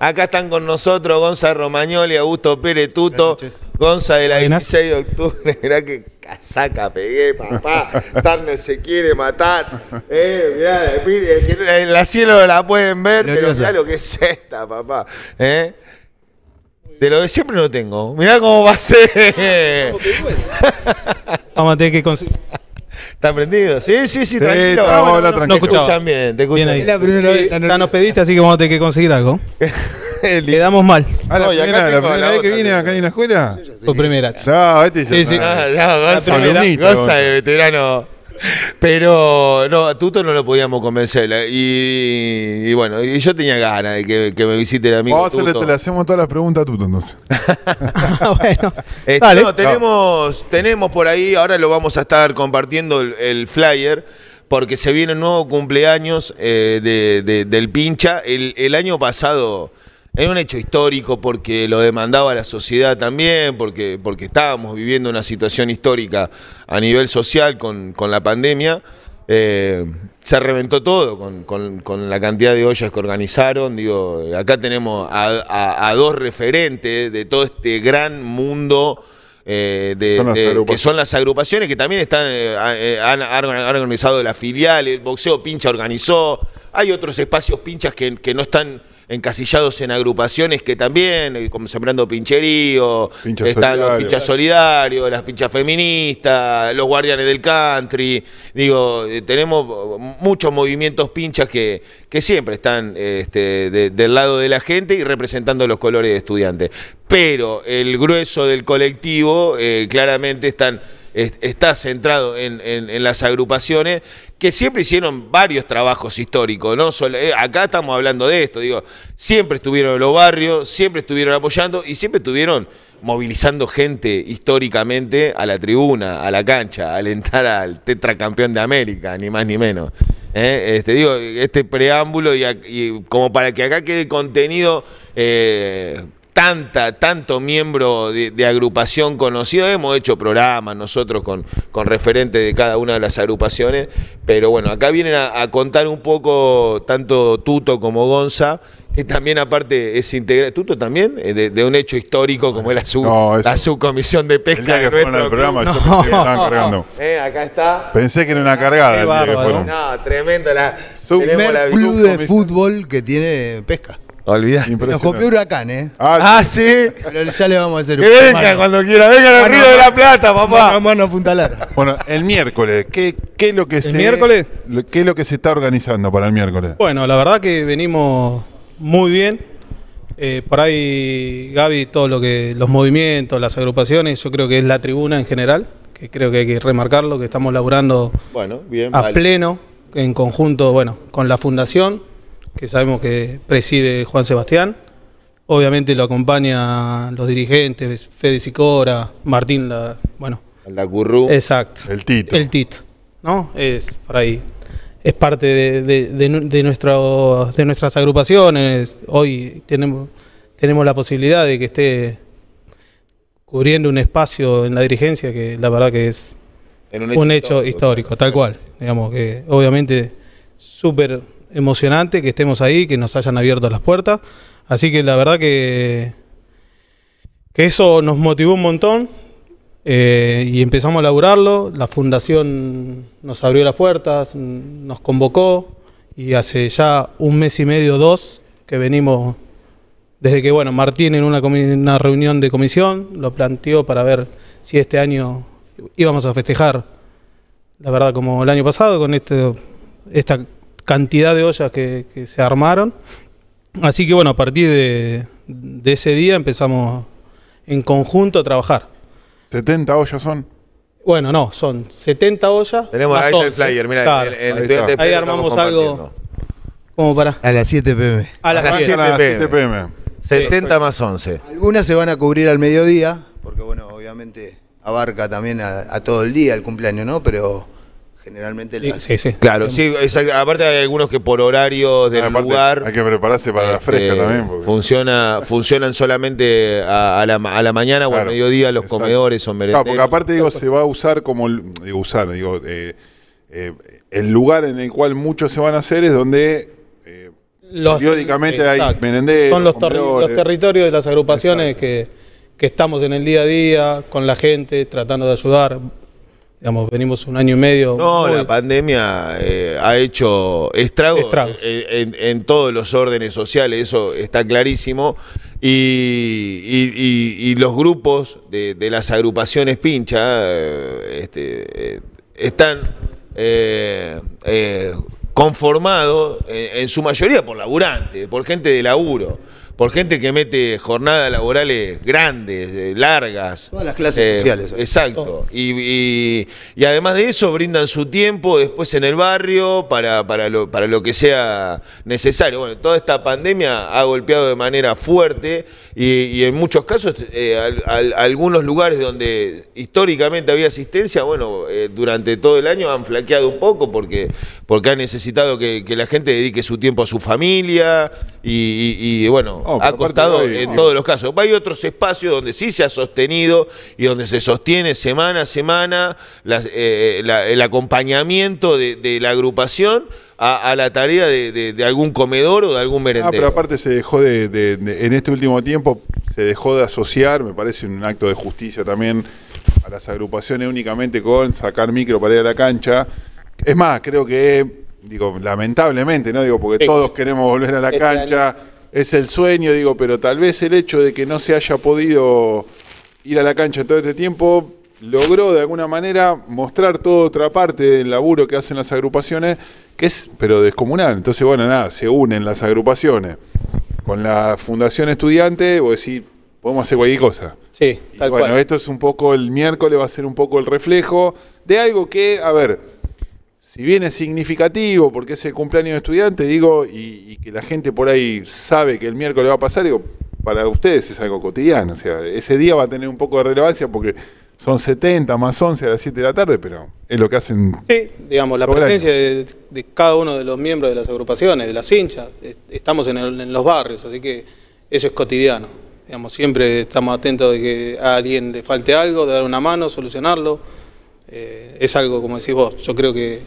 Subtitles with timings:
[0.00, 3.36] Acá están con nosotros Gonza Romagnoli, Augusto Pérez Tuto.
[3.78, 4.70] Gonza de la Buenas.
[4.70, 5.58] 16 de octubre.
[5.62, 8.02] Mirá que casaca pegué, papá.
[8.22, 9.82] Turner se quiere matar.
[10.10, 15.06] Eh, mirá, que la- cielo la pueden ver, pero mirá lo que es esta, papá.
[15.38, 15.72] ¿Eh?
[17.00, 18.14] De lo de siempre no tengo.
[18.14, 19.94] Mirá cómo va a ser.
[21.54, 22.36] Vamos a tener que conseguir.
[23.18, 23.80] ¿Está prendido?
[23.80, 24.82] Sí, sí, sí, tranquilo.
[24.82, 25.46] estamos Ah, no.
[25.48, 26.74] Te escuchan bien, te escuchan Bien ahí.
[26.76, 26.88] bien.
[26.88, 27.50] Es la primera vez.
[27.50, 29.40] la Ya nos pediste, así que vamos a tener que conseguir algo.
[30.22, 31.04] Quedamos mal.
[31.28, 32.80] Ah, la No, y acá primera, la primera la vez que otra, sí.
[32.80, 33.58] acá en la escuela.
[33.84, 34.32] Por primera.
[34.46, 35.36] No, este ya Sí, sí.
[35.40, 37.16] Ah, no, primera.
[37.16, 38.17] De veterano.
[38.78, 41.28] Pero no, a Tuto no lo podíamos convencer.
[41.28, 45.16] la- Y, y bueno, y yo tenía ganas de que, que me visite el amigo.
[45.16, 47.16] Vamos a hacerle, te le hacemos todas las preguntas a Tuto entonces.
[48.38, 48.72] bueno.
[49.06, 49.42] Este, Dale.
[49.42, 54.06] no, tenemos, tenemos por ahí, ahora lo vamos a estar compartiendo el, el flyer,
[54.48, 58.20] porque se viene un nuevo cumpleaños eh, de- de- del pincha.
[58.20, 59.70] El, el año pasado
[60.18, 65.22] era un hecho histórico porque lo demandaba la sociedad también, porque, porque estábamos viviendo una
[65.22, 66.28] situación histórica
[66.66, 68.82] a nivel social con, con la pandemia.
[69.28, 69.84] Eh,
[70.24, 73.76] se reventó todo con, con- con la cantidad de ollas que organizaron.
[73.76, 79.04] Digo, acá tenemos a, a- a dos referentes de todo este gran mundo
[79.46, 83.44] eh, de- Son las de- que son las agrupaciones que también están eh, han, han
[83.44, 86.40] organizado la filial, el boxeo pincha organizó.
[86.72, 91.66] Hay otros espacios pinchas que, que no están encasillados en agrupaciones que también, eh, como
[91.66, 98.22] Sembrando Pincherío, Pincha están los pinchas solidarios, las pinchas feministas, los guardianes del country.
[98.52, 104.50] Digo, eh, tenemos muchos movimientos pinchas que, que siempre están este, de- del lado de
[104.50, 106.70] la gente y representando los colores de estudiantes.
[107.06, 110.82] Pero el grueso del colectivo eh, claramente están
[111.18, 114.02] es- está centrado en, las agrupaciones
[114.38, 116.90] que siempre hicieron varios trabajos históricos, ¿no?
[117.08, 118.84] Eh, acá estamos hablando de esto, digo,
[119.16, 122.68] siempre estuvieron en los barrios, siempre estuvieron apoyando y siempre estuvieron
[123.02, 129.18] movilizando gente históricamente a la tribuna, a la cancha, a alentar al tetracampeón de América,
[129.18, 129.90] ni más ni menos.
[130.34, 130.76] ¿eh?
[130.78, 134.84] Este, digo, este preámbulo y como para que acá quede contenido
[135.16, 136.00] eh,
[136.38, 139.66] tanta, tanto miembro de, de agrupación conocido.
[139.68, 143.88] Hemos hecho programas nosotros con, con referentes de cada una de las agrupaciones,
[144.24, 148.60] pero bueno, acá vienen a, a contar un poco tanto Tuto como Gonza,
[148.94, 150.52] que también aparte es integral.
[150.52, 153.58] Tuto también, eh, de, de un hecho histórico como es la, sub, No, eso- la
[153.58, 155.74] subcomisión de El pesca día de que fueron nuestro al programa, club.
[155.74, 156.84] yo pensé que estaban cargando.
[157.00, 157.92] Eh, acá está.
[157.92, 159.64] Pensé que era una cargada el día que.
[159.64, 160.54] No, tremendo.
[160.54, 163.98] La, Sub- tenemos primer la- club de fútbol que tiene pesca.
[164.30, 164.60] Olvidá.
[164.60, 165.06] Nos Impresionante.
[165.06, 165.90] copió Huracán, ¿eh?
[165.98, 166.86] Ah, sí.
[167.02, 169.70] Pero ya le vamos a hacer Que venga mano- cuando quiera, venga al Mano- Río
[169.72, 170.80] de la Plata, mano papá.
[170.80, 171.68] mano a Punta Lara.
[171.74, 174.46] Bueno, el miércoles, ¿qué, qué es lo que se miércoles?
[174.90, 176.72] ¿Qué es lo que se está organizando para el miércoles?
[176.78, 178.44] Bueno, la verdad que venimos
[178.78, 179.40] muy bien.
[180.18, 184.64] Eh, por ahí, Gaby, todo lo que los movimientos, las agrupaciones, yo creo que es
[184.64, 188.94] la tribuna en general, que creo que hay que remarcarlo, que estamos laburando Bueno, bien,
[188.94, 189.14] a vale.
[189.14, 189.58] pleno,
[189.94, 192.02] en conjunto, bueno, con la fundación,
[192.56, 194.76] que sabemos que preside Juan Sebastián.
[195.46, 201.28] Obviamente lo acompañan los dirigentes, Fede Sicora, Martín, la, bueno, La curru.
[201.30, 201.82] exacto.
[201.90, 202.36] El Tito.
[202.36, 202.74] El TIT,
[203.22, 203.50] ¿no?
[203.54, 204.42] Es por ahí.
[205.02, 209.02] Es parte de, de- de nu- de nuestro- de nuestras agrupaciones.
[209.06, 210.08] Hoy tenemos,
[210.56, 212.18] tenemos la posibilidad de que esté
[213.46, 216.36] cubriendo un espacio en la dirigencia que la verdad que es
[216.92, 218.56] En un hecho histórico, tal cual.
[218.78, 220.12] Digamos que obviamente
[220.58, 221.22] súper
[221.52, 224.20] emocionante que estemos ahí, que nos hayan abierto las puertas.
[224.66, 226.12] Así que la verdad que,
[227.52, 229.08] que eso nos motivó un montón
[229.84, 231.72] eh, y empezamos a laburarlo.
[231.74, 235.76] La fundación nos abrió las puertas, nos convocó
[236.16, 239.36] y hace ya un mes y medio, dos, que venimos
[240.20, 244.26] desde que, bueno, Martín en una, una reunión de comisión lo planteó para ver
[244.60, 245.46] si este año
[245.96, 246.84] íbamos a festejar,
[247.78, 249.54] la verdad, como el año pasado, con este,
[250.10, 250.44] esta
[250.88, 252.94] cantidad de ollas que, que se armaron.
[253.82, 257.04] Así que, bueno, a partir de, de ese día empezamos
[257.66, 258.88] en conjunto a trabajar.
[259.50, 260.46] 70 ollas son.
[261.04, 262.90] Bueno, no, son 70 ollas.
[262.90, 263.64] Tenemos más ahí está el 11.
[263.64, 266.10] flyer, mira, Claro, el, el Ahí estudiante Ahí armamos algo.
[266.96, 267.36] como para.
[267.42, 268.26] A las 7 pm.
[268.40, 268.86] A las A las 10.
[268.86, 269.02] siete.
[269.02, 269.88] a las 7 7 pm.
[270.20, 271.40] 70 más 11.
[271.48, 276.24] Algunas se van a cubrir al mediodía, porque bueno, obviamente abarca también a, a todo
[276.24, 277.22] el día el cumpleaños, ¿no?
[277.22, 277.66] Pero
[278.28, 279.32] generalmente las- Sí, sí.
[279.38, 280.32] Claro, sí, exacto.
[280.34, 283.72] aparte hay algunos que por horario del Ah, aparte, lugar Hay que prepararse para la
[283.78, 284.46] este, fresca también.
[284.48, 289.02] porque- funciona, funcionan solamente a, a la, a la mañana o al mediodía los exacto.
[289.04, 289.84] comedores o Claro, merenderos.
[289.88, 292.94] porque aparte digo, se va a usar como, el- digo, usar, digo, eh,
[293.50, 293.72] eh,
[294.10, 296.70] el lugar en el cual muchos se van a hacer es donde
[297.06, 297.30] eh,
[297.70, 300.28] Los- Periódicamente sí, hay merenderos, Son los, terri- comedores.
[300.28, 302.08] los territorios de las agrupaciones que,
[302.56, 305.78] que estamos en el día a día con la gente, tratando de ayudar.
[306.60, 307.96] Digamos, venimos un año y medio.
[307.96, 311.56] No, la pandemia eh, ha hecho estragos, Estragos.
[311.62, 315.16] En, en todos los órdenes sociales, eso está clarísimo.
[315.60, 315.68] Y,
[316.64, 322.00] y- y- y los grupos de, de las agrupaciones pincha eh, este, eh,
[322.36, 322.82] están
[323.36, 324.92] eh, eh,
[325.34, 329.38] conformados eh, en su mayoría por laburantes, por gente de laburo.
[329.78, 333.68] Por gente que mete jornadas laborales grandes, eh, largas.
[333.70, 334.74] Todas las clases sociales.
[334.76, 335.46] Exacto.
[335.52, 340.48] Y, y- y además de eso, brindan su tiempo después en el barrio para, para,
[340.48, 342.58] lo, para lo que sea necesario.
[342.58, 345.64] Bueno, toda esta pandemia ha golpeado de manera fuerte
[345.94, 351.68] y, y en muchos casos, eh, al- al- algunos lugares donde históricamente había asistencia, bueno,
[351.70, 354.28] eh, durante todo el año han flaqueado un poco porque,
[354.66, 358.10] porque han necesitado que, que la gente dedique su tiempo a su familia
[358.50, 361.32] y, bueno, Oh, ha costado en todos los casos.
[361.36, 366.16] Hay otros espacios donde sí se ha sostenido y donde se sostiene semana a semana
[366.44, 370.06] las, eh, la- el acompañamiento de, de la agrupación
[370.38, 373.30] a, a la tarea de, de- de algún comedor o de algún Ah, merendero.
[373.32, 376.00] pero aparte se dejó de, de- de- en este último tiempo
[376.34, 379.24] se dejó de asociar, me parece un acto de justicia también
[379.84, 383.06] a las agrupaciones únicamente con sacar micro para ir a la cancha.
[383.64, 384.64] Es más, creo que,
[385.02, 386.42] digo, lamentablemente, ¿no?
[386.42, 388.56] Digo, porque todos queremos volver a la Este cancha,
[388.92, 392.64] es el sueño, digo, pero tal vez el hecho de que no se haya podido
[393.24, 397.84] ir a la cancha todo este tiempo logró de alguna manera mostrar toda otra parte
[397.84, 399.56] del laburo que hacen las agrupaciones,
[399.96, 401.14] que es, pero descomunal.
[401.14, 403.36] Entonces, bueno, nada, se unen las agrupaciones
[404.04, 406.24] con la Fundación Estudiante, o decir,
[406.60, 407.56] podemos hacer cualquier cosa.
[407.72, 408.58] Sí, Y tal bueno, cual.
[408.58, 412.08] esto es un poco el miércoles, va a ser un poco el reflejo de algo
[412.08, 412.80] que, a ver,
[413.70, 417.60] si bien es significativo porque es el cumpleaños de estudiante, digo, y, y que la
[417.60, 420.00] gente por ahí sabe que el miércoles va a pasar, digo,
[420.42, 421.92] para ustedes es algo cotidiano.
[421.92, 424.14] O sea, ese día va a tener un poco de relevancia porque
[424.56, 427.76] son 70 más 11 a las 7 de la tarde, pero es lo que hacen.
[427.86, 431.74] Sí, digamos, la presencia de, de cada uno de los miembros de las agrupaciones, de
[431.74, 432.28] las hinchas,
[432.70, 434.46] estamos en, el- en los barrios, así que
[434.90, 435.68] eso es cotidiano.
[436.06, 439.90] Digamos, siempre estamos atentos de que a alguien le falte algo, de dar una mano,
[439.90, 440.58] solucionarlo.
[441.30, 443.40] Eh, es algo, como decís vos, yo creo que,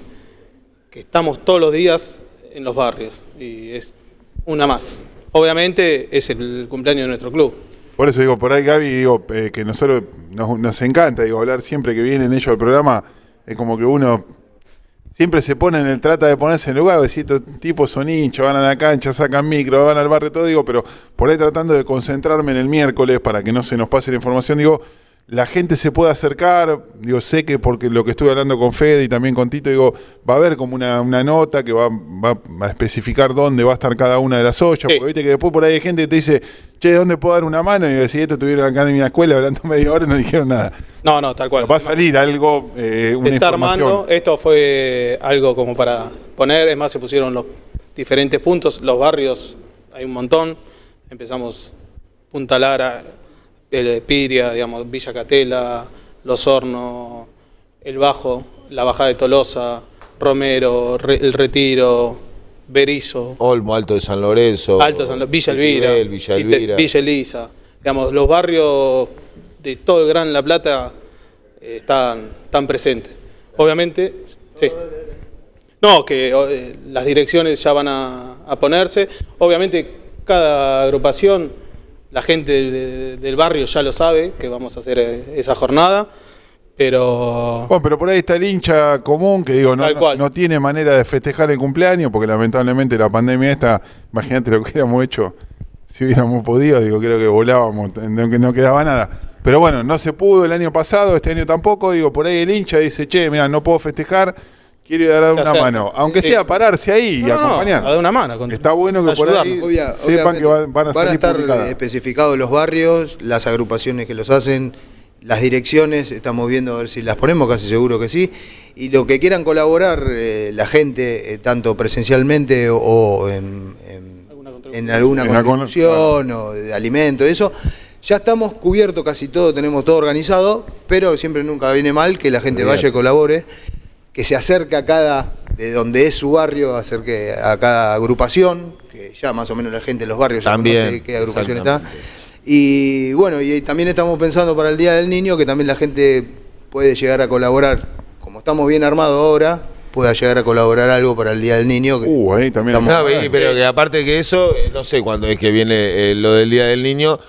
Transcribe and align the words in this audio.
que 0.90 1.00
estamos 1.00 1.44
todos 1.44 1.60
los 1.60 1.74
días 1.74 2.24
en 2.54 2.64
los 2.64 2.76
barrios 2.76 3.24
y 3.40 3.72
es 3.72 3.94
una 4.46 4.68
más. 4.68 5.04
Obviamente 5.32 6.10
es 6.12 6.30
el 6.30 6.68
cumpleaños 6.70 7.04
de 7.04 7.08
nuestro 7.08 7.32
club. 7.32 7.54
Por 7.96 8.10
eso 8.10 8.22
digo, 8.22 8.38
por 8.38 8.52
ahí 8.52 8.64
Gaby, 8.64 8.90
digo, 8.90 9.26
eh, 9.34 9.52
que 9.54 9.64
nosotros 9.64 10.04
nos, 10.32 10.82
encanta, 10.82 11.24
digo, 11.24 11.40
hablar 11.40 11.62
siempre 11.62 11.94
que 11.96 12.02
vienen 12.02 12.34
ellos 12.34 12.48
al 12.48 12.58
programa, 12.58 13.04
es 13.46 13.56
como 13.56 13.78
que 13.78 13.86
uno 13.86 14.26
siempre 15.14 15.42
se 15.42 15.56
pone 15.56 15.80
en 15.80 15.88
el, 15.88 16.02
trata 16.02 16.26
de 16.28 16.36
ponerse 16.36 16.72
en 16.72 16.78
lugar, 16.78 17.00
decir, 17.00 17.26
tipos 17.60 17.92
son 17.92 18.10
hinchas, 18.10 18.46
van 18.46 18.56
a 18.56 18.62
la 18.62 18.78
cancha, 18.78 19.14
sacan 19.14 19.48
micro, 19.48 19.86
van 19.86 19.98
al 19.98 20.08
barrio, 20.08 20.32
todo, 20.32 20.46
digo, 20.46 20.66
pero 20.66 20.84
por 21.16 21.30
ahí 21.30 21.38
tratando 21.38 21.74
de 21.74 21.86
concentrarme 21.86 22.54
en 22.54 22.58
el 22.58 22.70
miércoles 22.70 23.20
para 23.20 23.44
que 23.44 23.52
no 23.52 23.62
se 23.62 23.78
nos 23.78 23.88
pase 23.88 24.12
la 24.12 24.16
información, 24.16 24.58
digo, 24.58 24.82
la 25.32 25.46
gente 25.46 25.78
se 25.78 25.94
puede 25.94 26.12
acercar, 26.12 26.84
digo, 27.00 27.22
sé 27.22 27.46
que 27.46 27.58
porque 27.58 27.90
lo 27.90 28.04
que 28.04 28.12
estuve 28.12 28.32
hablando 28.32 28.60
con 28.60 28.74
Fede 28.74 29.06
y 29.06 29.08
también 29.08 29.34
con 29.34 29.50
Tito, 29.50 29.70
digo, 29.70 29.94
va 30.30 30.34
a 30.34 30.38
haber 30.38 30.58
como 30.58 30.76
una, 30.76 31.00
una 31.00 31.24
nota 31.24 31.64
que 31.64 31.72
va, 31.72 31.88
va 31.90 32.38
a 32.60 32.68
especificar 32.68 33.34
dónde 33.34 33.64
va 33.64 33.72
a 33.72 33.76
estar 33.76 33.96
cada 33.96 34.20
una 34.20 34.38
de 34.38 34.44
las 34.44 34.62
ollas, 34.62 34.80
Sí. 34.92 34.98
porque 35.00 35.06
viste 35.06 35.24
que 35.24 35.30
después 35.30 35.54
por 35.54 35.64
ahí 35.64 35.76
hay 35.76 35.80
gente 35.80 36.02
que 36.02 36.08
te 36.10 36.16
dice, 36.18 36.42
che, 36.80 36.92
¿dónde 36.92 37.16
puedo 37.16 37.34
dar 37.36 37.46
una 37.46 37.64
mano? 37.64 37.90
Y 37.90 37.94
yo 37.94 38.00
decía, 38.02 38.24
esto 38.24 38.34
estuvieron 38.34 38.66
acá 38.66 38.82
en 38.82 38.94
mi 38.94 39.02
escuela 39.02 39.36
hablando 39.36 39.62
media 39.70 39.94
hora 39.94 40.04
y 40.04 40.10
no 40.10 40.18
dijeron 40.18 40.50
nada. 40.50 40.74
No, 41.02 41.22
no, 41.22 41.34
tal 41.34 41.50
cual. 41.50 41.72
Va 41.72 41.78
a 41.78 41.80
salir 41.80 42.18
algo, 42.18 42.72
eh, 42.76 43.12
se 43.12 43.16
una 43.16 43.30
está 43.30 43.46
información. 43.46 43.88
armando. 43.90 44.06
Esto 44.10 44.38
fue 44.38 45.18
algo 45.22 45.56
como 45.56 45.78
para 45.78 46.12
poner, 46.36 46.68
es 46.68 46.76
más, 46.76 46.92
se 46.92 47.00
pusieron 47.00 47.34
los 47.34 47.46
diferentes 47.96 48.38
puntos, 48.42 48.82
los 48.82 49.00
barrios, 49.00 49.56
hay 49.94 50.04
un 50.04 50.12
montón. 50.12 50.58
Empezamos 51.10 51.78
Punta 52.32 52.60
Lara, 52.60 53.04
el 53.72 54.02
Piria, 54.02 54.52
digamos, 54.54 54.90
Villa 54.92 55.14
Catela, 55.14 55.86
Los 56.26 56.46
Hornos, 56.48 57.28
El 57.82 57.98
Bajo, 57.98 58.44
la 58.70 58.84
Bajada 58.84 59.10
de 59.10 59.16
Tolosa, 59.16 59.82
Romero, 60.20 60.98
Re- 60.98 61.16
El 61.22 61.34
Retiro, 61.34 62.18
Berizo, 62.68 63.36
Olmo, 63.40 63.74
Alto 63.76 63.94
de 63.96 64.02
San 64.02 64.22
Lorenzo. 64.22 64.82
Alto 64.82 65.06
San 65.08 65.20
Lo- 65.20 65.28
Villa 65.28 65.54
Elvira, 65.54 65.94
Villa 65.94 66.36
Elvira. 66.36 66.76
Villa 66.76 67.00
Elisa. 67.00 67.50
Digamos, 67.80 68.14
los 68.14 68.28
barrios 68.28 69.10
de 69.64 69.76
todo 69.78 70.02
el 70.04 70.08
Gran 70.08 70.32
La 70.32 70.44
Plata 70.44 70.92
eh, 71.60 71.78
están, 71.78 72.30
están 72.46 72.68
presentes. 72.68 73.12
Obviamente, 73.58 74.14
sí. 74.56 74.72
No, 75.82 76.06
que 76.06 76.30
eh, 76.30 76.76
las 76.92 77.06
direcciones 77.06 77.62
ya 77.64 77.74
van 77.74 77.88
a, 77.88 78.36
a 78.48 78.60
ponerse. 78.60 79.10
Obviamente, 79.40 79.92
cada 80.24 80.84
agrupación, 80.84 81.52
la 82.12 82.22
gente 82.22 82.52
de- 82.52 82.72
de- 82.72 83.18
del 83.18 83.36
barrio 83.36 83.66
ya 83.66 83.82
lo 83.82 83.92
sabe 83.92 84.34
que 84.40 84.48
vamos 84.50 84.76
a 84.78 84.82
hacer 84.82 85.00
eh, 85.00 85.24
esa 85.38 85.56
jornada, 85.56 86.08
pero 86.78 87.66
Bueno, 87.68 87.82
pero 87.84 87.98
por 88.00 88.10
ahí 88.10 88.20
está 88.20 88.36
el 88.36 88.44
hincha 88.44 89.02
común 89.04 89.44
que 89.44 89.54
digo, 89.54 89.76
no, 89.76 89.86
no, 90.18 90.32
tiene 90.32 90.60
manera 90.60 90.96
de 90.98 91.06
festejar 91.06 91.52
el 91.52 91.58
cumpleaños, 91.58 92.12
porque 92.12 92.28
lamentablemente 92.28 92.98
la 92.98 93.10
pandemia 93.10 93.52
esta, 93.52 93.82
imagínate 94.12 94.52
lo 94.52 94.64
que 94.64 94.72
hubiéramos 94.72 95.04
hecho 95.04 95.36
si 95.86 96.06
hubiéramos 96.06 96.44
podido, 96.46 96.80
digo, 96.80 97.00
creo 97.00 97.18
que 97.20 97.28
volábamos, 97.28 97.94
no, 97.96 98.28
no 98.28 98.54
quedaba 98.54 98.82
nada. 98.86 99.10
Pero 99.44 99.60
bueno, 99.60 99.84
no 99.84 100.00
se 100.00 100.14
pudo 100.14 100.46
el 100.46 100.54
año 100.54 100.72
pasado, 100.72 101.16
este 101.18 101.32
año 101.32 101.46
tampoco, 101.46 101.92
digo, 101.92 102.14
por 102.14 102.26
ahí 102.28 102.38
el 102.38 102.50
hincha 102.50 102.78
dice, 102.78 103.08
che, 103.10 103.30
mira, 103.30 103.50
no 103.50 103.62
puedo 103.62 103.78
festejar, 103.78 104.34
a 104.90 105.08
dar 105.20 105.34
una 105.34 105.54
mano. 105.54 105.92
Aunque 105.96 106.22
Sí. 106.22 106.30
sea 106.30 106.46
pararse 106.46 106.92
ahí 106.92 107.20
y 107.20 107.22
No, 107.24 107.30
no, 107.30 107.36
no, 107.42 107.46
acompañar. 107.48 107.86
a 107.86 107.90
dar 107.92 108.00
una 108.00 108.12
mano. 108.12 108.38
con- 108.38 108.52
Está 108.52 108.72
bueno 108.74 109.06
que 109.06 109.14
por 109.14 109.30
ahí. 109.30 109.60
Obvia- 109.62 109.94
sepan 109.94 110.38
que 110.38 110.46
van, 110.46 110.74
van 110.74 110.88
a 110.90 110.94
salir 110.94 111.14
estar 111.14 111.36
publicadas. 111.36 111.70
especificados 111.70 112.38
los 112.38 112.50
barrios, 112.50 113.18
las 113.22 113.48
agrupaciones 113.48 114.06
que 114.08 114.14
los 114.14 114.30
hacen, 114.30 114.76
las 115.22 115.40
direcciones, 115.40 116.12
estamos 116.12 116.50
viendo 116.50 116.74
a 116.76 116.78
ver 116.80 116.90
si 116.90 117.02
las 117.04 117.16
ponemos, 117.16 117.48
casi 117.48 117.68
seguro 117.68 118.00
que 118.00 118.10
sí. 118.10 118.32
Y 118.76 118.90
lo 118.90 119.06
que 119.06 119.20
quieran 119.20 119.44
colaborar 119.44 120.04
eh, 120.10 120.52
la 120.54 120.66
gente, 120.66 121.34
eh, 121.34 121.38
tanto 121.38 121.78
presencialmente 121.78 122.70
o, 122.70 122.78
o 122.78 123.30
en, 123.30 123.76
en- 123.88 124.26
Alguna 124.30 124.52
contribución. 124.52 124.90
en 124.90 124.90
alguna 124.96 125.22
En 125.24 125.28
la 125.30 125.44
con- 125.44 125.58
contribución 125.60 126.32
o 126.32 126.52
de 126.54 126.74
alimento, 126.74 127.24
eso. 127.24 127.54
Ya 128.04 128.16
estamos 128.16 128.54
cubiertos 128.54 129.04
casi 129.04 129.28
todo, 129.28 129.54
tenemos 129.54 129.86
todo 129.86 129.98
organizado, 129.98 130.66
pero 130.88 131.16
siempre 131.18 131.44
nunca 131.44 131.72
viene 131.72 131.94
mal 131.94 132.18
que 132.18 132.32
la 132.32 132.42
gente 132.42 132.64
Bien. 132.64 132.70
vaya 132.76 132.90
y 132.90 132.92
colabore, 132.92 133.46
que 134.14 134.24
se 134.24 134.36
acerque 134.36 134.76
a 134.76 134.86
cada, 134.86 135.34
de 135.58 135.72
donde 135.72 136.08
es 136.08 136.16
su 136.16 136.32
barrio, 136.32 136.76
acerque 136.76 137.32
a 137.34 137.58
cada 137.58 137.96
agrupación, 137.96 138.76
que 138.92 139.14
ya 139.20 139.32
más 139.34 139.50
o 139.52 139.56
menos 139.56 139.72
la 139.72 139.80
gente 139.82 140.04
de 140.04 140.08
los 140.08 140.18
barrios 140.18 140.44
ya 140.44 140.52
También, 140.52 140.86
conoce 140.86 141.04
qué 141.04 141.18
agrupación 141.18 141.58
está. 141.58 141.82
Y 142.44 143.14
bueno, 143.14 143.40
y 143.42 143.62
también 143.62 143.88
estamos 143.90 144.18
pensando 144.20 144.56
para 144.56 144.70
el 144.70 144.78
Día 144.78 144.94
del 144.94 145.10
Niño 145.10 145.38
que 145.38 145.46
también 145.46 145.68
la 145.68 145.76
gente 145.76 146.26
puede 146.70 146.96
llegar 146.96 147.22
a 147.22 147.28
colaborar. 147.30 147.88
Como 148.20 148.40
estamos 148.40 148.68
bien 148.68 148.84
armados 148.84 149.18
ahora, 149.18 149.62
pueda 149.92 150.14
llegar 150.14 150.38
a 150.40 150.44
colaborar 150.44 150.90
algo 150.90 151.16
para 151.16 151.32
el 151.34 151.42
Día 151.42 151.58
del 151.58 151.68
Niño. 151.68 152.02
que 152.02 152.08
Uh, 152.08 152.34
ahí 152.34 152.52
también. 152.52 152.78
estamos- 152.78 153.10
No, 153.12 153.32
pero 153.32 153.54
que 153.54 153.64
aparte 153.66 154.04
que 154.04 154.20
eso, 154.20 154.56
eh, 154.56 154.72
no 154.74 154.84
sé 154.84 155.02
cuándo 155.02 155.28
es 155.28 155.38
que 155.38 155.52
viene 155.52 156.12
eh, 156.12 156.16
lo 156.16 156.34
del 156.34 156.50
Día 156.50 156.66
del 156.66 156.82
Niño. 156.84 157.20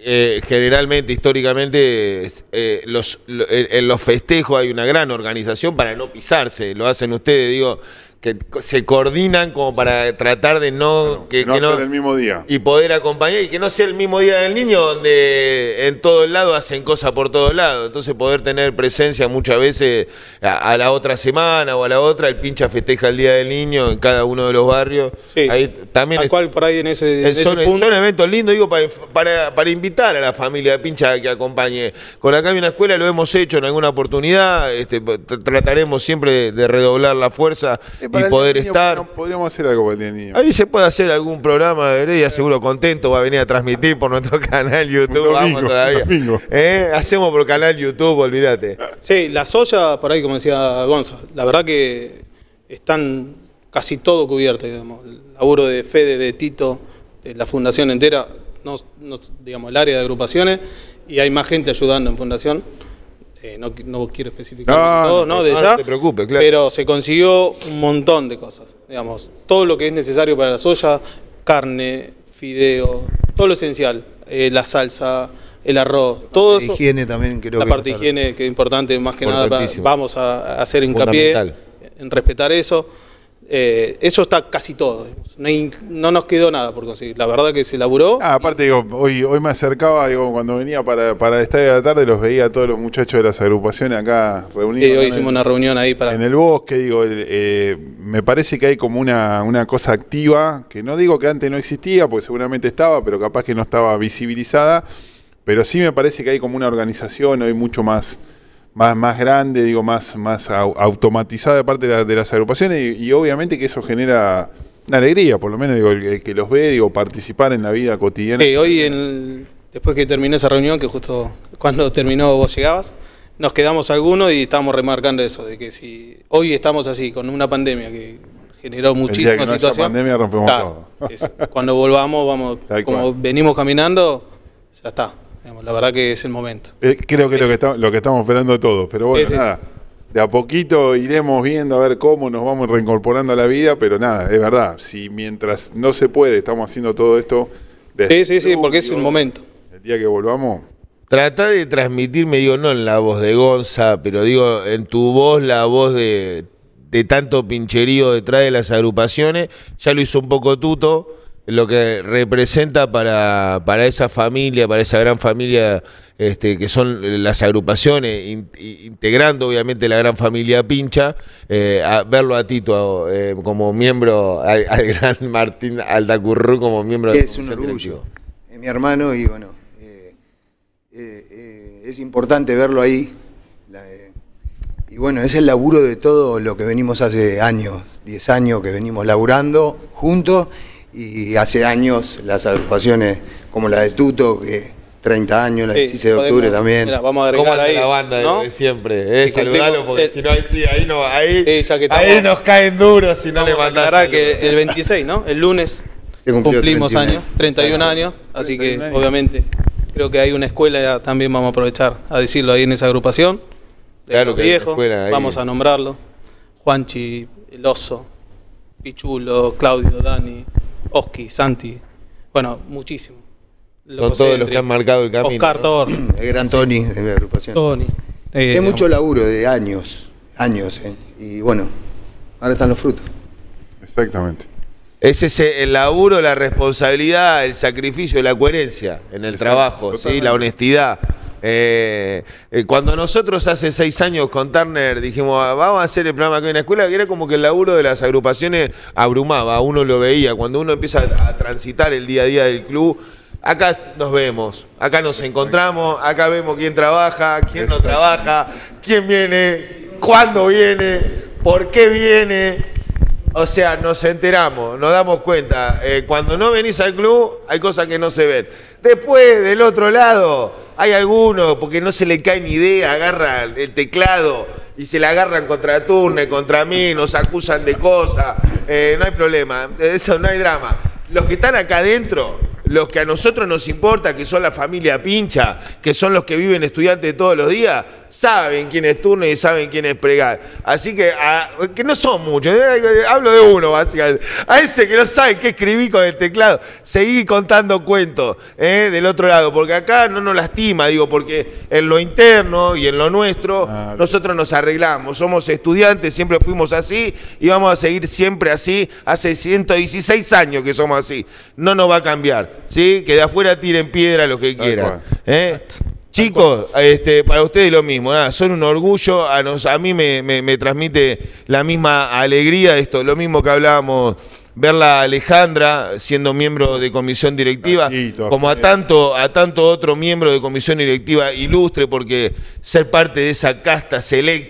Eh, 0.00 0.40
generalmente, 0.46 1.12
históricamente, 1.12 2.26
eh, 2.52 2.82
los, 2.86 3.18
lo- 3.26 3.48
en 3.50 3.66
en 3.70 3.88
los 3.88 4.00
festejos 4.00 4.58
hay 4.60 4.70
una 4.70 4.84
gran 4.86 5.10
organización 5.10 5.76
para 5.76 5.94
no 5.96 6.12
pisarse. 6.12 6.74
Lo 6.74 6.86
hacen 6.86 7.12
ustedes, 7.12 7.50
digo, 7.52 7.80
que 8.20 8.36
co- 8.36 8.62
se 8.62 8.84
coordinan 8.84 9.52
como 9.52 9.76
para 9.76 10.16
tratar 10.16 10.58
de 10.58 10.72
no. 10.72 11.26
que 11.30 11.46
no 11.46 11.54
que 11.54 11.60
no- 11.60 11.68
hacer 11.68 11.82
el 11.82 11.88
mismo 11.88 12.16
día. 12.16 12.44
y 12.48 12.58
poder 12.58 12.92
acompañar 12.92 13.40
y 13.42 13.48
que 13.48 13.60
no 13.60 13.70
sea 13.70 13.86
el 13.86 13.94
mismo 13.94 14.18
día 14.18 14.38
del 14.38 14.54
niño 14.54 14.80
donde 14.80 15.86
en 15.86 16.00
todo 16.00 16.24
el 16.24 16.32
lado 16.32 16.56
hacen 16.56 16.82
cosas 16.82 17.12
por 17.12 17.30
todos 17.30 17.54
lados. 17.54 17.86
Entonces 17.86 18.14
poder 18.14 18.42
tener 18.42 18.74
presencia 18.74 19.28
muchas 19.28 19.60
veces 19.60 20.08
a, 20.42 20.72
a 20.72 20.76
la 20.76 20.90
otra 20.90 21.16
semana 21.16 21.76
o 21.76 21.84
a 21.84 21.88
la 21.88 22.00
otra, 22.00 22.26
el 22.26 22.36
pincha 22.40 22.68
festeja 22.68 23.08
el 23.08 23.18
día 23.18 23.34
del 23.34 23.48
niño 23.48 23.88
en 23.90 23.98
cada 23.98 24.24
uno 24.24 24.48
de 24.48 24.52
los 24.52 24.66
barrios. 24.66 25.12
Sí. 25.24 25.48
Ahí 25.48 25.68
también 25.92 26.22
es- 26.22 26.28
cual 26.28 26.50
por 26.50 26.64
ahí 26.64 26.78
en 26.78 26.88
ese, 26.88 27.20
en 27.20 27.26
ese 27.28 27.44
son, 27.44 27.56
punto. 27.62 27.86
son 27.86 27.94
eventos 27.94 28.28
lindos, 28.28 28.52
digo, 28.52 28.68
para, 28.68 28.88
para, 29.12 29.54
para 29.54 29.70
invitar 29.70 30.16
a 30.16 30.20
la 30.20 30.32
familia 30.32 30.72
de 30.72 30.78
pincha 30.80 31.12
a 31.12 31.20
que 31.20 31.28
acompañe. 31.28 31.92
Con 32.18 32.34
acá 32.34 32.50
hay 32.50 32.58
una 32.58 32.68
escuela, 32.68 32.98
lo 32.98 33.06
hemos 33.06 33.32
hecho 33.36 33.58
en 33.58 33.64
alguna 33.66 33.90
oportunidad, 33.90 34.74
este, 34.74 35.00
tr- 35.00 35.44
trataremos 35.44 36.02
siempre 36.02 36.32
de, 36.32 36.52
de 36.52 36.66
redoblar 36.66 37.14
la 37.14 37.30
fuerza 37.30 37.78
y 38.12 38.30
poder 38.30 38.56
Niño, 38.56 38.66
estar. 38.68 38.96
no, 38.96 39.06
podríamos 39.14 39.52
hacer 39.52 39.66
algo 39.66 39.84
para 39.84 39.92
el 39.94 39.98
Día 39.98 40.06
del 40.12 40.16
Niño. 40.16 40.32
Ahí 40.36 40.52
se 40.52 40.66
puede 40.66 40.86
hacer 40.86 41.10
algún 41.10 41.40
programa 41.42 41.90
de 41.90 42.00
Heredia, 42.02 42.30
seguro 42.30 42.60
contento, 42.60 43.10
va 43.10 43.18
a 43.18 43.22
venir 43.22 43.40
a 43.40 43.46
transmitir 43.46 43.98
por 43.98 44.10
nuestro 44.10 44.40
canal 44.50 44.88
YouTube. 44.88 45.28
Un 45.28 45.32
Vamos 45.32 45.52
domingo, 45.52 45.68
todavía. 45.68 45.98
domingo. 46.00 46.40
¿Eh? 46.50 46.90
Hacemos 46.94 47.30
por 47.30 47.46
canal 47.46 47.76
YouTube, 47.76 48.18
olvídate. 48.18 48.78
Sí, 49.00 49.28
la 49.28 49.44
soya, 49.44 49.98
por 50.00 50.12
ahí 50.12 50.22
como 50.22 50.34
decía 50.34 50.84
Gonza, 50.84 51.18
la 51.34 51.44
verdad 51.44 51.64
que 51.64 52.22
están 52.68 53.34
casi 53.70 53.98
todo 53.98 54.26
cubierto, 54.26 54.66
digamos. 54.66 55.04
El 55.04 55.20
laburo 55.34 55.66
de 55.66 55.84
Fede, 55.84 56.18
de 56.18 56.32
Tito, 56.32 56.78
de 57.22 57.34
la 57.34 57.46
fundación 57.46 57.90
entera, 57.90 58.26
no, 58.64 58.76
no- 59.00 59.20
digamos, 59.44 59.70
el 59.70 59.76
área 59.76 59.94
de 59.96 60.00
agrupaciones, 60.00 60.60
y 61.06 61.18
hay 61.20 61.30
más 61.30 61.46
gente 61.46 61.70
ayudando 61.70 62.10
en 62.10 62.16
fundación. 62.16 62.62
Eh, 63.40 63.56
no, 63.56 63.72
no 63.84 64.08
quiero 64.08 64.30
especificar 64.30 64.76
No, 64.76 65.08
todo, 65.08 65.26
no, 65.26 65.36
¿no? 65.36 65.42
De 65.44 65.52
no, 65.52 65.60
ya. 65.60 65.70
no 65.72 65.76
te 65.76 65.84
preocupes, 65.84 66.26
claro. 66.26 66.40
Pero 66.42 66.70
se 66.70 66.84
consiguió 66.84 67.50
un 67.50 67.78
montón 67.78 68.28
de 68.28 68.36
cosas. 68.36 68.76
Digamos, 68.88 69.30
todo 69.46 69.64
lo 69.64 69.78
que 69.78 69.86
es 69.86 69.92
necesario 69.92 70.36
para 70.36 70.50
la 70.52 70.58
soya, 70.58 71.00
carne, 71.44 72.10
fideo, 72.32 73.04
todo 73.36 73.46
lo 73.46 73.52
esencial. 73.52 74.04
eh, 74.30 74.50
la 74.52 74.64
salsa, 74.64 75.30
el 75.64 75.78
arroz, 75.78 76.30
todo 76.32 76.58
eso. 76.58 76.72
higiene 76.72 77.06
también 77.06 77.40
creo 77.40 77.58
La 77.58 77.64
que 77.64 77.70
parte 77.70 77.90
de 77.90 77.96
higiene 77.96 78.34
que 78.34 78.44
es 78.44 78.48
importante, 78.48 78.98
más 78.98 79.16
que 79.16 79.26
nada, 79.26 79.48
vamos 79.82 80.16
a, 80.16 80.60
hacer 80.60 80.84
hincapié 80.84 81.54
en 81.98 82.10
respetar 82.10 82.52
eso. 82.52 82.86
Eh, 83.50 83.96
eso 84.02 84.20
está 84.22 84.50
casi 84.50 84.74
todo. 84.74 85.06
No, 85.38 85.48
hay- 85.48 85.70
no 85.88 86.10
nos 86.12 86.26
quedó 86.26 86.50
nada 86.50 86.74
por 86.74 86.84
conseguir. 86.84 87.16
La 87.16 87.26
verdad 87.26 87.54
que 87.54 87.64
se 87.64 87.78
laburó. 87.78 88.18
Ah, 88.20 88.34
aparte, 88.34 88.64
digo, 88.64 88.84
hoy, 88.92 89.22
hoy 89.24 89.40
me 89.40 89.48
acercaba, 89.48 90.06
digo, 90.06 90.30
cuando 90.32 90.56
venía 90.56 90.82
para, 90.82 91.16
para 91.16 91.36
el 91.36 91.42
estadio 91.44 91.64
de 91.68 91.72
la 91.72 91.82
tarde, 91.82 92.04
los 92.04 92.20
veía 92.20 92.44
a 92.46 92.52
todos 92.52 92.68
los 92.68 92.78
muchachos 92.78 93.16
de 93.18 93.22
las 93.24 93.40
agrupaciones 93.40 93.96
acá 93.98 94.46
reunidos. 94.54 94.98
hoy 94.98 95.06
hicimos 95.06 95.16
el- 95.28 95.28
una 95.28 95.42
reunión 95.42 95.78
ahí 95.78 95.94
para. 95.94 96.12
En 96.14 96.20
el 96.20 96.34
bosque, 96.34 96.76
digo, 96.76 97.04
eh, 97.06 97.76
me 98.00 98.22
parece 98.22 98.58
que 98.58 98.66
hay 98.66 98.76
como 98.76 99.00
una, 99.00 99.42
una 99.42 99.64
cosa 99.64 99.92
activa, 99.92 100.64
que 100.68 100.82
no 100.82 100.94
digo 100.98 101.18
que 101.18 101.28
antes 101.28 101.50
no 101.50 101.56
existía, 101.56 102.06
porque 102.06 102.26
seguramente 102.26 102.68
estaba, 102.68 103.02
pero 103.02 103.18
capaz 103.18 103.44
que 103.44 103.54
no 103.54 103.62
estaba 103.62 103.96
visibilizada, 103.96 104.84
pero 105.44 105.64
sí 105.64 105.78
me 105.78 105.92
parece 105.92 106.22
que 106.22 106.28
hay 106.30 106.38
como 106.38 106.54
una 106.58 106.66
organización 106.68 107.40
hoy 107.40 107.54
mucho 107.54 107.82
más, 107.82 108.18
más, 108.74 108.96
más 108.96 109.18
grande, 109.18 109.64
digo, 109.64 109.82
más, 109.82 110.16
más 110.16 110.50
au- 110.50 110.74
automatizada 110.76 111.56
de 111.56 111.64
parte 111.64 111.86
de, 111.86 111.92
la- 111.94 112.04
de 112.04 112.14
las 112.16 112.32
agrupaciones 112.32 112.96
y, 112.98 113.04
y 113.04 113.12
obviamente 113.12 113.58
que 113.58 113.64
eso 113.66 113.82
genera 113.82 114.50
una 114.86 114.98
alegría, 114.98 115.38
por 115.38 115.50
lo 115.50 115.58
menos 115.58 115.76
digo, 115.76 115.90
el, 115.90 116.02
el 116.04 116.22
que 116.22 116.34
los 116.34 116.48
ve, 116.48 116.70
digo, 116.70 116.90
participar 116.90 117.52
en 117.52 117.62
la 117.62 117.70
vida 117.72 117.98
cotidiana. 117.98 118.44
Hoy, 118.58 118.80
en 118.82 118.92
el- 118.94 119.46
después 119.72 119.94
que 119.96 120.06
terminó 120.06 120.36
esa 120.36 120.48
reunión, 120.48 120.78
que 120.78 120.86
justo 120.86 121.30
cuando 121.58 121.90
terminó 121.92 122.36
vos 122.36 122.54
llegabas, 122.54 122.92
nos 123.38 123.52
quedamos 123.52 123.90
algunos 123.90 124.32
y 124.32 124.42
estábamos 124.42 124.74
remarcando 124.74 125.22
eso, 125.22 125.44
de 125.44 125.58
que 125.58 125.70
si 125.70 126.16
hoy 126.28 126.52
estamos 126.54 126.86
así, 126.88 127.12
con 127.12 127.28
una 127.28 127.48
pandemia 127.48 127.90
que 127.90 128.18
generó 128.62 128.92
día 128.94 129.00
muchísima 129.00 129.30
que 129.32 129.36
no 129.38 129.42
haya 129.44 129.54
situación. 129.54 129.84
pandemia 129.86 130.16
rompemos 130.16 130.46
claro, 130.46 130.88
es- 131.10 131.34
cuando 131.50 131.74
volvamos, 131.74 132.26
vamos, 132.26 132.58
como 132.84 133.14
venimos 133.14 133.54
caminando, 133.54 134.28
ya 134.82 134.88
está. 134.88 135.12
Digamos, 135.48 135.64
la 135.64 135.72
verdad 135.72 135.94
que 135.94 136.12
es 136.12 136.22
el 136.26 136.30
momento. 136.30 136.72
Eh, 136.82 136.94
creo 137.06 137.30
que 137.30 137.36
es 137.36 137.40
lo 137.40 137.46
que, 137.46 137.54
está- 137.54 137.74
lo 137.74 137.90
que 137.90 137.96
estamos 137.96 138.20
esperando 138.20 138.60
todos, 138.60 138.86
pero 138.90 139.08
bueno, 139.08 139.30
nada. 139.30 139.58
De 140.12 140.20
a 140.20 140.28
poquito 140.28 140.94
iremos 140.94 141.42
viendo 141.42 141.74
a 141.74 141.88
ver 141.88 141.96
cómo 141.96 142.28
nos 142.28 142.44
vamos 142.44 142.68
reincorporando 142.68 143.32
a 143.32 143.36
la 143.36 143.46
vida, 143.46 143.76
pero 143.76 143.98
nada, 143.98 144.24
es 144.30 144.38
verdad, 144.38 144.74
si 144.76 145.08
mientras 145.08 145.72
no 145.74 145.94
se 145.94 146.10
puede 146.10 146.36
estamos 146.36 146.70
haciendo 146.70 146.94
todo 146.94 147.18
esto... 147.18 147.48
desde 147.94 148.26
Sí, 148.26 148.40
sí, 148.40 148.50
sí, 148.50 148.56
porque 148.58 148.76
es 148.78 148.90
el 148.90 148.98
momento. 148.98 149.40
El 149.72 149.82
día 149.82 149.98
que 149.98 150.06
volvamos, 150.06 150.60
Trata 151.08 151.48
de 151.48 151.64
transmitirme, 151.64 152.36
digo, 152.36 152.58
no 152.58 152.70
en 152.70 152.84
la 152.84 152.98
voz 152.98 153.22
de 153.22 153.34
Gonza, 153.34 154.02
pero 154.02 154.24
digo, 154.24 154.66
en 154.66 154.84
tu 154.84 155.14
voz, 155.14 155.42
la 155.42 155.64
voz 155.64 155.94
de, 155.94 156.44
de 156.90 157.04
tanto 157.04 157.48
pincherío 157.48 158.12
detrás 158.12 158.42
de 158.42 158.50
las 158.50 158.70
agrupaciones. 158.70 159.48
Ya 159.78 159.94
lo 159.94 160.02
hizo 160.02 160.18
un 160.20 160.28
poco 160.28 160.58
Tuto, 160.58 161.16
lo 161.48 161.66
que 161.66 162.02
representa 162.02 162.92
para, 162.92 163.62
para 163.64 163.86
esa 163.86 164.08
familia, 164.10 164.68
para 164.68 164.82
esa 164.82 164.98
gran 164.98 165.18
familia 165.18 165.82
este, 166.18 166.58
que 166.58 166.68
son 166.68 167.22
las 167.22 167.42
agrupaciones, 167.42 168.26
in- 168.26 168.50
integrando 168.84 169.48
obviamente 169.48 169.88
la 169.88 169.96
gran 169.96 170.16
familia 170.16 170.62
pincha, 170.66 171.16
eh, 171.48 171.82
a 171.84 172.04
verlo 172.04 172.36
a 172.36 172.46
Tito 172.46 173.10
eh, 173.10 173.34
como 173.42 173.72
miembro, 173.72 174.42
al, 174.42 174.66
al 174.68 174.86
gran 174.94 175.16
Martín 175.30 175.80
Aldacurru 175.80 176.60
como 176.60 176.84
miembro 176.84 177.12
de 177.12 177.18
la 177.18 177.24
Es 177.24 177.38
un 177.38 177.50
orgullo. 177.50 178.04
Es 178.50 178.58
mi 178.58 178.66
hermano 178.66 179.14
y 179.14 179.24
bueno, 179.26 179.48
eh, 179.80 180.14
eh, 180.92 181.82
es 181.86 181.98
importante 181.98 182.54
verlo 182.56 182.82
ahí. 182.82 183.12
La, 183.70 183.82
y 184.90 184.96
bueno, 184.96 185.22
es 185.22 185.34
el 185.34 185.46
laburo 185.46 185.82
de 185.82 185.96
todo 185.96 186.40
lo 186.40 186.56
que 186.56 186.64
venimos 186.64 187.00
hace 187.02 187.40
años, 187.40 187.82
10 188.04 188.28
años 188.30 188.62
que 188.62 188.70
venimos 188.70 189.06
laburando 189.06 189.78
juntos 189.94 190.48
y 191.02 191.36
hace 191.36 191.64
años 191.64 192.20
las 192.24 192.46
agrupaciones 192.46 193.18
como 193.50 193.68
la 193.68 193.80
de 193.80 193.90
Tuto, 193.90 194.40
que 194.40 194.72
30 195.00 195.44
años, 195.44 195.68
la 195.68 195.74
de 195.74 195.86
Sí, 195.86 195.92
16 195.92 196.14
de 196.14 196.20
octubre 196.20 196.50
también. 196.50 196.86
mira, 196.86 197.00
vamos 197.00 197.28
a 197.28 197.32
¿Cómo 197.32 197.42
agregar 197.52 197.60
ahí. 197.68 197.74
la 197.76 197.86
banda 197.86 198.16
de- 198.18 198.22
¿no? 198.24 198.42
de 198.42 198.50
siempre? 198.50 199.24
Eh, 199.24 199.30
saludalo 199.30 199.86
porque 199.86 200.04
eh, 200.06 200.10
si 200.12 200.22
no, 200.22 200.30
ahí, 200.30 200.44
sí, 200.48 200.64
ahí, 200.64 200.84
no, 200.86 201.04
ahí, 201.06 201.44
Sí, 201.44 201.62
ya 201.68 201.78
que 201.78 201.88
ahí 201.90 202.10
estamos- 202.16 202.22
nos 202.38 202.40
caen 202.40 202.76
duros 202.78 203.18
si 203.18 203.30
no 203.32 203.44
le 203.46 203.54
mandás. 203.54 204.08
que 204.08 204.48
el 204.48 204.56
26, 204.56 205.06
¿no? 205.06 205.24
El 205.26 205.38
lunes 205.38 205.84
cumplimos 206.26 206.92
31 206.92 206.98
años, 207.00 207.22
31 207.36 207.84
años, 207.84 208.14
así 208.34 208.52
que 208.58 208.64
31 208.76 208.84
años. 208.86 208.98
obviamente 208.98 209.44
creo 209.94 210.10
que 210.10 210.20
hay 210.20 210.32
una 210.32 210.46
escuela, 210.46 210.80
ya 210.80 211.00
también 211.00 211.32
vamos 211.32 211.46
a 211.46 211.50
aprovechar 211.50 211.96
a 212.10 212.18
decirlo 212.20 212.52
ahí 212.52 212.64
en 212.64 212.72
esa 212.72 212.86
agrupación. 212.86 213.40
de 214.06 214.12
Claro 214.14 214.34
que 214.34 214.42
viejos, 214.42 214.68
escuela 214.70 215.06
ahí. 215.06 215.10
vamos 215.12 215.36
a 215.36 215.44
nombrarlo. 215.44 215.96
Juanchi, 216.64 217.26
El 217.52 217.64
Oso, 217.66 218.04
Pichulo, 218.82 219.54
Claudio, 219.58 219.98
Dani, 220.02 220.44
Oski, 220.90 221.28
Santi, 221.28 221.78
bueno, 222.32 222.58
muchísimo. 222.68 223.18
Son 223.86 223.96
Loco 223.96 224.16
todos 224.16 224.38
los 224.38 224.48
que 224.50 224.58
han 224.58 224.66
marcado 224.66 225.04
el 225.04 225.10
camino. 225.10 225.34
Oscar 225.34 225.56
¿no? 225.56 225.62
Thor, 225.62 225.88
El 226.18 226.26
gran 226.28 226.48
Tony 226.48 226.84
de 226.84 227.00
mi 227.02 227.10
agrupación. 227.10 227.54
Tony. 227.54 227.86
Eh, 228.32 228.54
es 228.56 228.62
mucho 228.62 228.86
laburo 228.88 229.24
de 229.24 229.46
años, 229.46 230.10
años. 230.36 230.78
eh. 230.84 230.94
Y 231.18 231.40
bueno, 231.40 231.68
ahora 232.40 232.52
están 232.52 232.68
los 232.68 232.78
frutos. 232.78 233.04
exactamente. 233.82 234.44
Es 235.00 235.22
ese 235.22 235.62
el 235.62 235.72
laburo, 235.72 236.20
la 236.20 236.34
responsabilidad, 236.34 237.44
el 237.44 237.54
sacrificio, 237.54 238.20
la 238.22 238.34
coherencia 238.34 239.00
en 239.12 239.24
el 239.24 239.34
Exacto, 239.34 239.44
trabajo, 239.44 239.96
¿sí? 239.96 240.20
la 240.20 240.32
honestidad. 240.32 240.98
Eh, 241.42 242.24
eh, 242.50 242.64
cuando 242.66 242.96
nosotros 242.96 243.46
hace 243.46 243.70
seis 243.72 244.00
años 244.00 244.28
con 244.28 244.50
Turner 244.50 245.00
dijimos, 245.00 245.40
"Ah, 245.42 245.54
vamos 245.54 245.80
a 245.80 245.84
hacer 245.84 246.06
el 246.06 246.14
programa 246.14 246.40
que 246.40 246.46
hay 246.46 246.50
en 246.50 246.54
la 246.54 246.60
escuela, 246.60 246.88
que 246.88 246.94
era 246.94 247.06
como 247.06 247.28
que 247.28 247.36
el 247.36 247.42
laburo 247.42 247.76
de 247.76 247.82
las 247.82 248.02
agrupaciones 248.02 248.70
abrumaba, 248.94 249.60
uno 249.60 249.84
lo 249.84 250.00
veía. 250.00 250.34
Cuando 250.34 250.60
uno 250.60 250.72
empieza 250.72 251.00
a 251.00 251.36
transitar 251.36 251.92
el 251.92 252.06
día 252.06 252.22
a 252.22 252.26
día 252.26 252.44
del 252.44 252.64
club, 252.64 252.98
acá 253.42 253.94
nos 253.96 254.10
vemos, 254.12 254.66
acá 254.78 255.00
nos 255.00 255.20
encontramos, 255.20 255.98
acá 256.02 256.28
vemos 256.28 256.56
quién 256.56 256.74
trabaja, 256.74 257.40
quién 257.40 257.66
no 257.66 257.80
trabaja, 257.80 258.48
quién 258.82 259.06
viene, 259.06 259.90
cuándo 260.00 260.48
viene, 260.48 261.00
por 261.42 261.70
qué 261.70 261.88
viene. 261.88 262.78
O 263.34 263.46
sea, 263.46 263.76
nos 263.76 264.02
enteramos, 264.04 264.78
nos 264.80 264.90
damos 264.90 265.20
cuenta. 265.20 265.80
Eh, 265.84 266.04
cuando 266.06 266.36
no 266.36 266.50
venís 266.50 266.80
al 266.80 266.94
club, 266.94 267.40
hay 267.46 267.60
cosas 267.60 267.86
que 267.86 267.98
no 267.98 268.10
se 268.10 268.26
ven. 268.26 268.48
Después, 268.82 269.42
del 269.42 269.60
otro 269.62 269.90
lado, 269.90 270.52
hay 270.80 270.92
algunos, 270.92 271.56
porque 271.56 271.80
no 271.80 271.90
se 271.90 272.06
le 272.06 272.22
cae 272.22 272.40
ni 272.40 272.52
idea, 272.52 272.92
agarran 272.92 273.54
el 273.56 273.74
teclado 273.74 274.46
y 274.76 274.86
se 274.86 275.00
la 275.00 275.10
agarran 275.10 275.48
contra 275.48 275.84
Turne, 275.84 276.28
contra 276.28 276.64
mí, 276.64 276.94
nos 276.94 277.16
acusan 277.16 277.64
de 277.64 277.74
cosas. 277.74 278.36
Eh, 278.68 278.94
no 278.96 279.04
hay 279.04 279.10
problema, 279.10 279.68
eso 279.80 280.20
no 280.20 280.28
hay 280.28 280.38
drama. 280.38 280.80
Los 281.10 281.24
que 281.24 281.34
están 281.34 281.56
acá 281.56 281.78
adentro, 281.78 282.38
los 282.66 282.86
que 282.86 283.00
a 283.00 283.04
nosotros 283.04 283.48
nos 283.48 283.66
importa, 283.66 284.14
que 284.14 284.24
son 284.24 284.40
la 284.40 284.52
familia 284.52 285.02
pincha, 285.02 285.58
que 285.82 285.94
son 285.94 286.14
los 286.14 286.22
que 286.22 286.36
viven 286.36 286.62
estudiantes 286.62 287.16
todos 287.16 287.36
los 287.36 287.48
días, 287.48 287.84
saben 288.10 288.68
quién 288.68 288.84
es 288.84 289.00
turno 289.02 289.26
y 289.26 289.36
saben 289.36 289.68
quién 289.70 289.84
es 289.86 289.94
pregar. 289.94 290.40
Así 290.64 290.94
que, 290.94 291.10
a- 291.12 291.50
que 291.74 291.84
no 291.84 291.94
son 291.94 292.24
muchos, 292.24 292.54
eh, 292.54 292.82
hablo 293.08 293.32
de 293.32 293.40
uno 293.40 293.72
básicamente. 293.72 294.24
A 294.46 294.60
ese 294.60 294.88
que 294.88 294.96
no 294.96 295.06
sabe 295.06 295.38
qué 295.38 295.48
escribí 295.48 295.88
con 295.90 296.04
el 296.04 296.16
teclado, 296.16 296.60
seguí 296.82 297.24
contando 297.24 297.84
cuentos 297.84 298.36
eh, 298.56 298.88
del 298.92 299.06
otro 299.06 299.28
lado, 299.28 299.52
porque 299.52 299.74
acá 299.74 300.08
no 300.08 300.20
nos 300.20 300.34
lastima, 300.34 300.86
digo, 300.88 301.08
porque 301.08 301.46
en 301.70 301.88
lo 301.88 301.98
interno 301.98 302.76
y 302.76 302.86
en 302.86 302.96
lo 302.98 303.10
nuestro, 303.10 303.66
Ah, 303.68 303.94
nosotros 303.98 304.34
nos 304.34 304.52
arreglamos, 304.52 305.18
somos 305.18 305.48
estudiantes, 305.48 306.14
siempre 306.14 306.38
fuimos 306.40 306.72
así 306.72 307.14
y 307.40 307.48
vamos 307.48 307.72
a 307.72 307.76
seguir 307.76 308.06
siempre 308.08 308.50
así, 308.50 308.88
hace 309.04 309.34
116 309.34 310.32
años 310.32 310.62
que 310.62 310.72
somos 310.74 310.98
así, 310.98 311.24
no 311.56 311.74
nos 311.74 311.90
va 311.90 311.96
a 311.96 312.02
cambiar, 312.02 312.50
¿sí? 312.66 313.02
Que 313.06 313.14
de 313.14 313.22
afuera 313.22 313.58
tiren 313.60 313.90
piedra 313.90 314.26
lo 314.26 314.38
que 314.38 314.56
quieran. 314.56 315.02
¿eh? 315.26 315.60
Chicos, 316.22 316.66
este, 316.76 317.22
para 317.24 317.42
ustedes 317.42 317.70
lo 317.70 317.82
mismo, 317.82 318.12
nada, 318.12 318.32
son 318.32 318.52
un 318.52 318.62
orgullo, 318.62 319.28
a, 319.28 319.42
nos- 319.42 319.66
a 319.66 319.78
mí 319.78 319.94
me, 319.94 320.22
me- 320.22 320.42
me 320.42 320.58
transmite 320.58 321.18
la 321.46 321.62
misma 321.64 322.18
alegría 322.20 322.76
esto, 322.76 323.04
lo 323.04 323.14
mismo 323.16 323.42
que 323.42 323.50
hablábamos, 323.50 324.16
verla 324.54 324.98
a 324.98 325.02
Alejandra 325.02 325.92
siendo 325.98 326.34
miembro 326.34 326.80
de 326.80 326.90
comisión 326.90 327.36
directiva, 327.36 327.88
como 328.28 328.50
a 328.50 328.56
tanto, 328.56 329.14
a 329.16 329.32
tanto 329.32 329.64
otro 329.68 329.94
miembro 329.94 330.32
de 330.32 330.40
comisión 330.40 330.78
directiva 330.78 331.32
ilustre, 331.32 331.86
porque 331.86 332.32
ser 332.60 332.90
parte 332.90 333.20
de 333.20 333.30
esa 333.30 333.62
casta 333.62 334.00
selecta 334.00 334.46